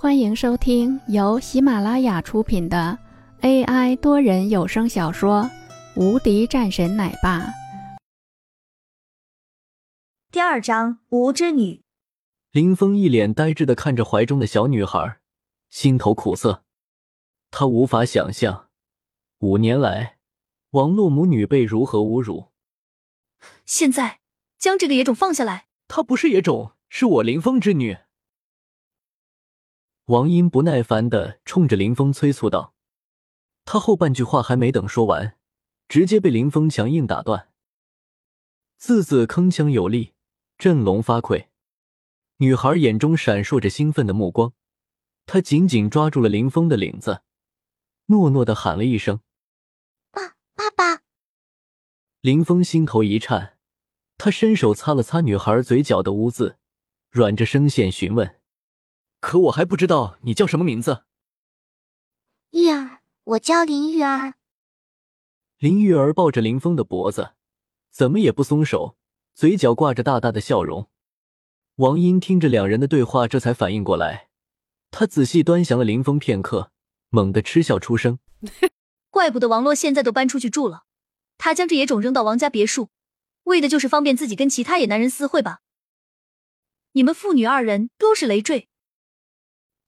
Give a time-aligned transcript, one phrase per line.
[0.00, 2.96] 欢迎收听由喜马拉雅出品的
[3.40, 5.42] AI 多人有声小说
[5.96, 7.40] 《无敌战神奶爸》
[10.30, 11.82] 第二章无知女。
[12.52, 15.18] 林峰一脸呆滞的看着怀中的小女孩，
[15.68, 16.62] 心头苦涩。
[17.50, 18.68] 他无法想象，
[19.40, 20.18] 五年来
[20.70, 22.52] 王洛母女被如何侮辱。
[23.66, 24.20] 现在
[24.60, 25.66] 将这个野种放下来。
[25.88, 27.98] 她不是野种，是我林峰之女。
[30.08, 32.72] 王英不耐烦的冲着林峰催促道，
[33.66, 35.36] 他后半句话还没等说完，
[35.86, 37.50] 直接被林峰强硬打断，
[38.78, 40.14] 字字铿锵有力，
[40.56, 41.48] 振聋发聩。
[42.38, 44.54] 女孩眼中闪烁着兴奋的目光，
[45.26, 47.20] 她紧紧抓住了林峰的领子，
[48.06, 49.20] 诺诺的喊了一声
[50.10, 51.02] ：“爸，爸爸！”
[52.22, 53.58] 林峰心头一颤，
[54.16, 56.56] 他伸手擦了擦女孩嘴角的污渍，
[57.10, 58.37] 软着声线询问。
[59.20, 61.04] 可我还不知道你叫什么名字。
[62.50, 64.34] 玉儿，我叫林玉儿。
[65.58, 67.32] 林玉儿抱着林峰的脖子，
[67.90, 68.96] 怎么也不松手，
[69.34, 70.88] 嘴角挂着大大的笑容。
[71.76, 74.28] 王英听着两人的对话，这才反应过来。
[74.90, 76.72] 他仔细端详了林峰片刻，
[77.10, 78.18] 猛地嗤笑出声
[79.10, 80.84] ：“怪不得王洛现在都搬出去住了。
[81.36, 82.88] 他将这野种扔到王家别墅，
[83.44, 85.60] 为的就是方便自己跟其他野男人私会吧？
[86.92, 88.68] 你们父女二人都是累赘。”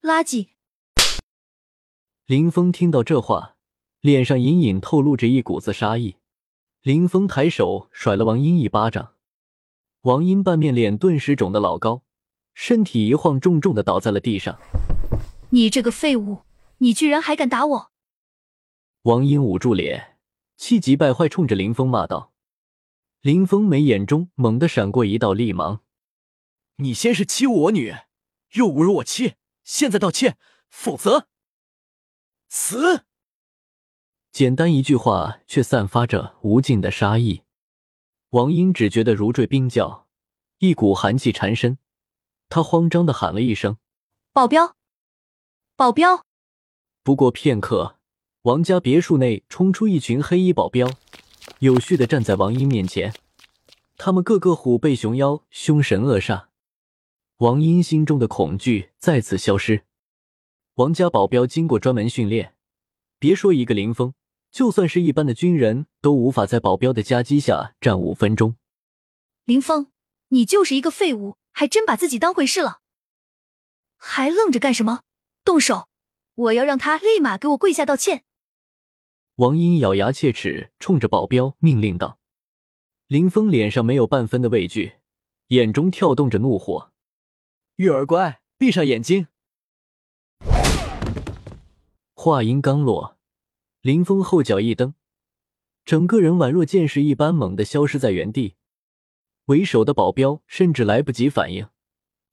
[0.03, 0.49] 垃圾！
[2.25, 3.57] 林峰听到这话，
[4.01, 6.17] 脸上隐隐透露着一股子杀意。
[6.81, 9.17] 林峰抬手甩了王英一巴掌，
[10.03, 12.03] 王英半面脸顿时肿得老高，
[12.55, 14.59] 身体一晃，重重的倒在了地上。
[15.51, 16.45] 你这个废物，
[16.79, 17.91] 你居然还敢打我！
[19.03, 20.17] 王英捂住脸，
[20.57, 22.33] 气急败坏，冲着林峰骂道。
[23.21, 25.83] 林峰眉眼中猛地闪过一道厉芒
[26.77, 27.95] ：“你先是欺侮我女，
[28.55, 31.29] 又侮辱我妻。”现在道歉，否则
[32.49, 33.05] 死。
[34.33, 37.43] 简单一句话，却散发着无尽的杀意。
[38.31, 40.07] 王英只觉得如坠冰窖，
[40.59, 41.79] 一股寒气缠身。
[42.49, 43.79] 他慌张的喊了一声
[44.33, 44.77] ：“保镖，
[45.75, 46.25] 保镖！”
[47.03, 47.99] 不过片刻，
[48.43, 50.89] 王家别墅内冲出一群黑衣保镖，
[51.59, 53.15] 有序的站在王英面前。
[53.97, 56.50] 他们个个虎背熊腰，凶神恶煞。
[57.41, 59.87] 王英心中的恐惧再次消失。
[60.75, 62.55] 王家保镖经过专门训练，
[63.19, 64.13] 别说一个林峰，
[64.51, 68.57] 就算是一般的军人都无法在保镖的夹击下站五分钟。
[69.47, 69.91] 林峰，
[70.29, 72.81] 你就是一个废物，还真把自己当回事了？
[73.97, 75.01] 还愣着干什么？
[75.43, 75.89] 动手！
[76.35, 78.25] 我要让他立马给我跪下道歉！
[79.37, 82.19] 王英咬牙切齿，冲着保镖命令道。
[83.07, 84.97] 林峰脸上没有半分的畏惧，
[85.47, 86.91] 眼中跳动着怒火。
[87.81, 89.29] 玉儿乖，闭上眼睛。
[92.13, 93.17] 话音刚落，
[93.81, 94.93] 林峰后脚一蹬，
[95.87, 98.57] 整个人宛若箭矢一般猛地消失在原地。
[99.47, 101.69] 为首的保镖甚至来不及反应，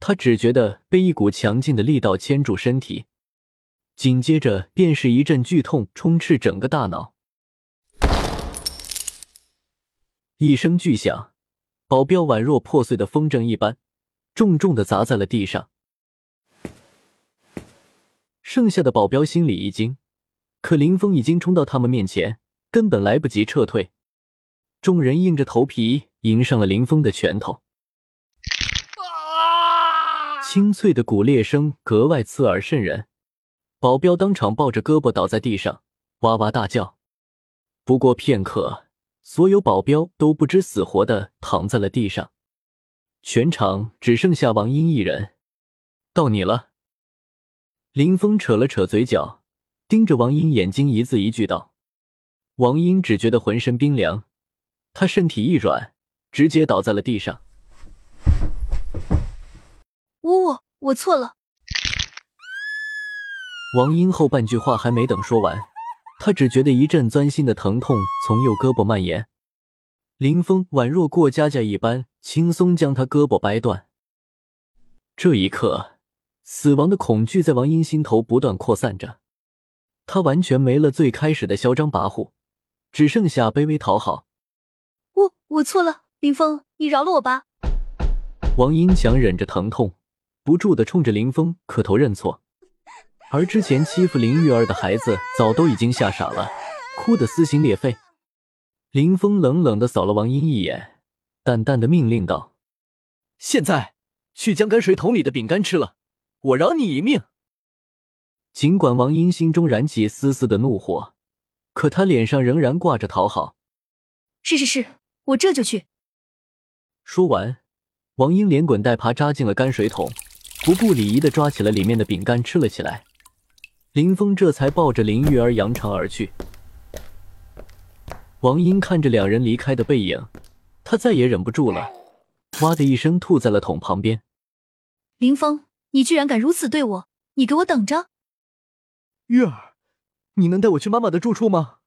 [0.02, 3.06] 他只觉得被一股强劲的力道牵住身体，
[3.96, 7.14] 紧接着便是一阵剧痛充斥整个大脑。
[10.40, 11.32] 一声巨响，
[11.88, 13.78] 保镖宛若破碎的风筝一般。
[14.38, 15.72] 重重的砸在了地上，
[18.44, 19.98] 剩下的保镖心里一惊，
[20.62, 22.38] 可林峰已经冲到他们面前，
[22.70, 23.90] 根本来不及撤退。
[24.80, 27.64] 众人硬着头皮迎上了林峰的拳头，
[30.44, 33.08] 清脆的骨裂声格外刺耳渗人。
[33.80, 35.82] 保镖当场抱着胳膊倒在地上，
[36.20, 37.00] 哇哇大叫。
[37.84, 38.86] 不过片刻，
[39.24, 42.30] 所有保镖都不知死活的躺在了地上。
[43.22, 45.34] 全场只剩下王英一人，
[46.14, 46.70] 到你了。
[47.92, 49.44] 林峰扯了扯嘴角，
[49.88, 51.74] 盯着王英，眼睛一字一句道
[52.58, 54.24] ：“王英只觉得浑身冰凉，
[54.94, 55.94] 他身体一软，
[56.32, 57.42] 直接倒在了地上。”
[60.22, 61.36] 呜我我错了。
[63.78, 65.60] 王英后半句话还没等说完，
[66.20, 69.28] 他只觉得一阵钻心的疼痛从右胳膊蔓延。
[70.18, 73.86] 林峰宛若过家家一般，轻松将他胳膊掰断。
[75.16, 75.92] 这一刻，
[76.44, 79.20] 死亡的恐惧在王英心头不断扩散着，
[80.08, 82.32] 他完全没了最开始的嚣张跋扈，
[82.92, 84.26] 只剩下卑微讨好。
[85.14, 87.44] 我我错了，林峰，你饶了我吧。
[88.58, 89.94] 王英强忍着疼痛，
[90.44, 92.42] 不住的冲着林峰磕头认错。
[93.30, 96.50] 而之前欺负林玉儿的孩子，早都已经吓傻了，
[96.98, 97.96] 哭得撕心裂肺。
[98.98, 101.00] 林峰冷冷的扫了王英一眼，
[101.44, 102.56] 淡淡的命令道
[103.38, 103.94] ：“现在
[104.34, 105.94] 去将泔水桶里的饼干吃了，
[106.42, 107.22] 我饶你一命。”
[108.54, 111.14] 尽管王英心中燃起丝丝的怒火，
[111.74, 113.56] 可他脸上仍然挂着讨好。
[114.42, 114.88] 是是是，
[115.26, 115.86] 我这就去。
[117.04, 117.58] 说完，
[118.16, 120.10] 王英连滚带爬扎进了泔水桶，
[120.66, 123.04] 不顾礼仪的抓起了里面的饼干吃了起来。
[123.92, 126.32] 林峰这才抱着林玉儿扬长而去。
[128.42, 130.28] 王英看着两人离开的背影，
[130.84, 131.92] 他再也忍不住了，
[132.62, 134.22] 哇的一声吐在了桶旁边。
[135.18, 137.08] 林峰，你居然敢如此对我！
[137.34, 138.10] 你给我等着！
[139.26, 139.74] 玉儿，
[140.36, 141.78] 你能带我去妈妈的住处吗？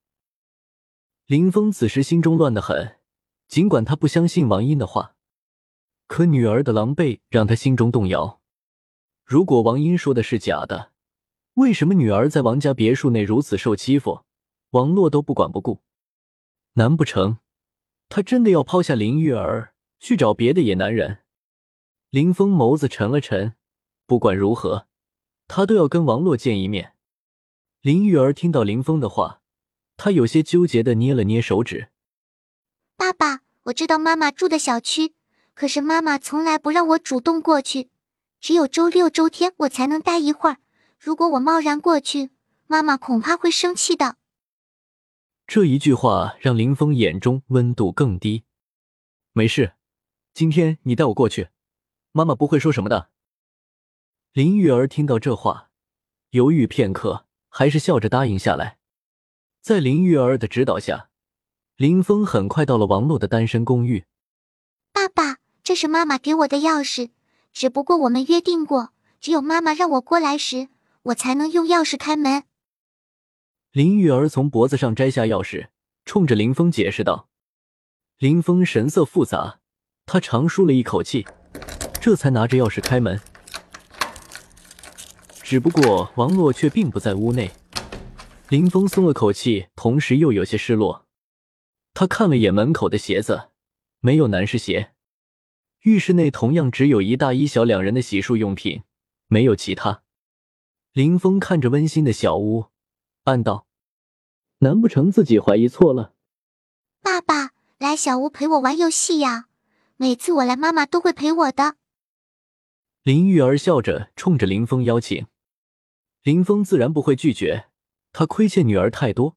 [1.27, 2.97] 林峰此时心中乱得很，
[3.47, 5.15] 尽管他不相信王英的话，
[6.09, 8.41] 可女儿的狼狈让他心中动摇。
[9.25, 10.91] 如果王英说的是假的，
[11.55, 14.25] 为什么女儿在王家别墅内如此受欺负，
[14.71, 15.81] 王洛都不管不顾？
[16.75, 17.39] 难不成
[18.09, 21.19] 他真的要抛下林玉儿去找别的野男人？
[22.11, 23.55] 林峰眸子沉了沉，
[24.07, 24.87] 不管如何，
[25.47, 26.95] 他都要跟王洛见一面。
[27.83, 29.41] 林玉儿听到林峰的话，
[29.97, 31.89] 她有些纠结的捏了捏手指。
[32.97, 35.15] 爸爸，我知道妈妈住的小区，
[35.55, 37.91] 可是妈妈从来不让我主动过去，
[38.41, 40.57] 只有周六周天我才能待一会儿。
[40.99, 42.31] 如果我贸然过去，
[42.67, 44.17] 妈妈恐怕会生气的。
[45.53, 48.45] 这一句话让林峰眼中温度更低。
[49.33, 49.73] 没事，
[50.33, 51.49] 今天你带我过去，
[52.13, 53.11] 妈妈不会说什么的。
[54.33, 55.71] 林玉儿听到这话，
[56.31, 57.27] 犹豫片刻。
[57.49, 58.79] 还是笑着答应下来。
[59.61, 61.09] 在林玉儿的指导下，
[61.75, 64.05] 林峰很快到了王洛的单身公寓。
[64.93, 67.11] 爸爸，这是妈妈给我的钥匙，
[67.53, 70.69] 只不过我们约定过，只有妈妈让我过来时，
[71.03, 72.45] 我才能用钥匙开门。
[73.73, 75.69] 林玉儿从脖子上摘下钥匙，
[76.05, 77.29] 冲着林峰解释道。
[78.19, 79.61] 林峰神色复杂，
[80.07, 81.25] 他长舒了一口气，
[82.01, 83.21] 这才拿着钥匙开门。
[85.41, 87.53] 只不过王洛却并不在屋内，
[88.49, 91.07] 林峰松了口气，同时又有些失落。
[91.95, 93.51] 他看了眼门口的鞋子，
[94.01, 94.95] 没有男士鞋。
[95.83, 98.83] 浴室内同样只有一大一小两人的洗漱用品，
[99.29, 100.03] 没有其他。
[100.93, 102.67] 林峰看着温馨的小屋，
[103.25, 103.67] 暗道：
[104.61, 106.15] 难不成自己怀疑错了？
[107.03, 109.47] 爸爸，来小屋陪我玩游戏呀！
[109.97, 111.77] 每次我来，妈妈都会陪我的。
[113.03, 115.27] 林玉儿笑着冲着林峰邀请。
[116.23, 117.67] 林峰自然不会拒绝，
[118.13, 119.37] 他亏欠女儿太多，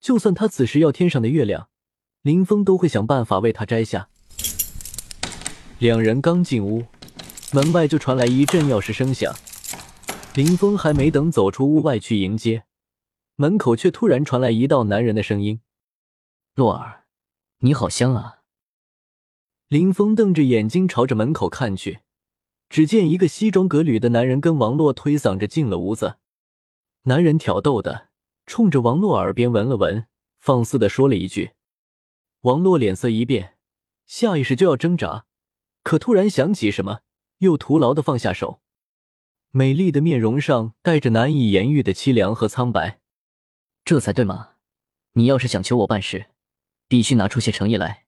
[0.00, 1.68] 就算他此时要天上的月亮，
[2.22, 4.08] 林峰都会想办法为他摘下。
[5.78, 6.84] 两人刚进屋，
[7.52, 9.32] 门外就传来一阵钥匙声响。
[10.34, 12.64] 林峰还没等走出屋外去迎接，
[13.36, 15.60] 门口却突然传来一道男人的声音
[16.54, 17.06] ：“洛儿，
[17.58, 18.42] 你好香啊！”
[19.68, 22.00] 林峰瞪着眼睛朝着门口看去。
[22.68, 26.16] 只见一个西装革履的男人跟王洛推搡着进了屋子，
[27.02, 28.08] 男人挑逗的
[28.46, 30.06] 冲着王洛耳边闻了闻，
[30.40, 31.52] 放肆的说了一句。
[32.40, 33.58] 王洛脸色一变，
[34.06, 35.26] 下意识就要挣扎，
[35.82, 37.00] 可突然想起什么，
[37.38, 38.60] 又徒劳的放下手。
[39.50, 43.00] 美丽的面容上带着难以言喻的凄凉和苍白。
[43.84, 44.54] 这才对嘛！
[45.12, 46.26] 你要是想求我办事，
[46.88, 48.06] 必须拿出些诚意来。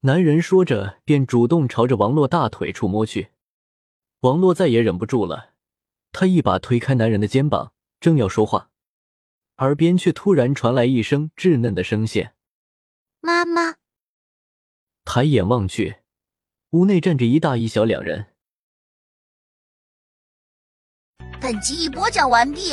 [0.00, 3.30] 男人说着，便主动朝着王洛大腿处摸去。
[4.20, 5.52] 王洛再也忍不住了，
[6.10, 8.70] 他一把推开男人的肩膀，正要说话，
[9.58, 12.34] 耳边却突然传来一声稚嫩的声线
[13.20, 13.76] ：“妈妈。”
[15.04, 15.98] 抬眼望去，
[16.70, 18.32] 屋内站着一大一小两人。
[21.40, 22.72] 本集已播讲完毕，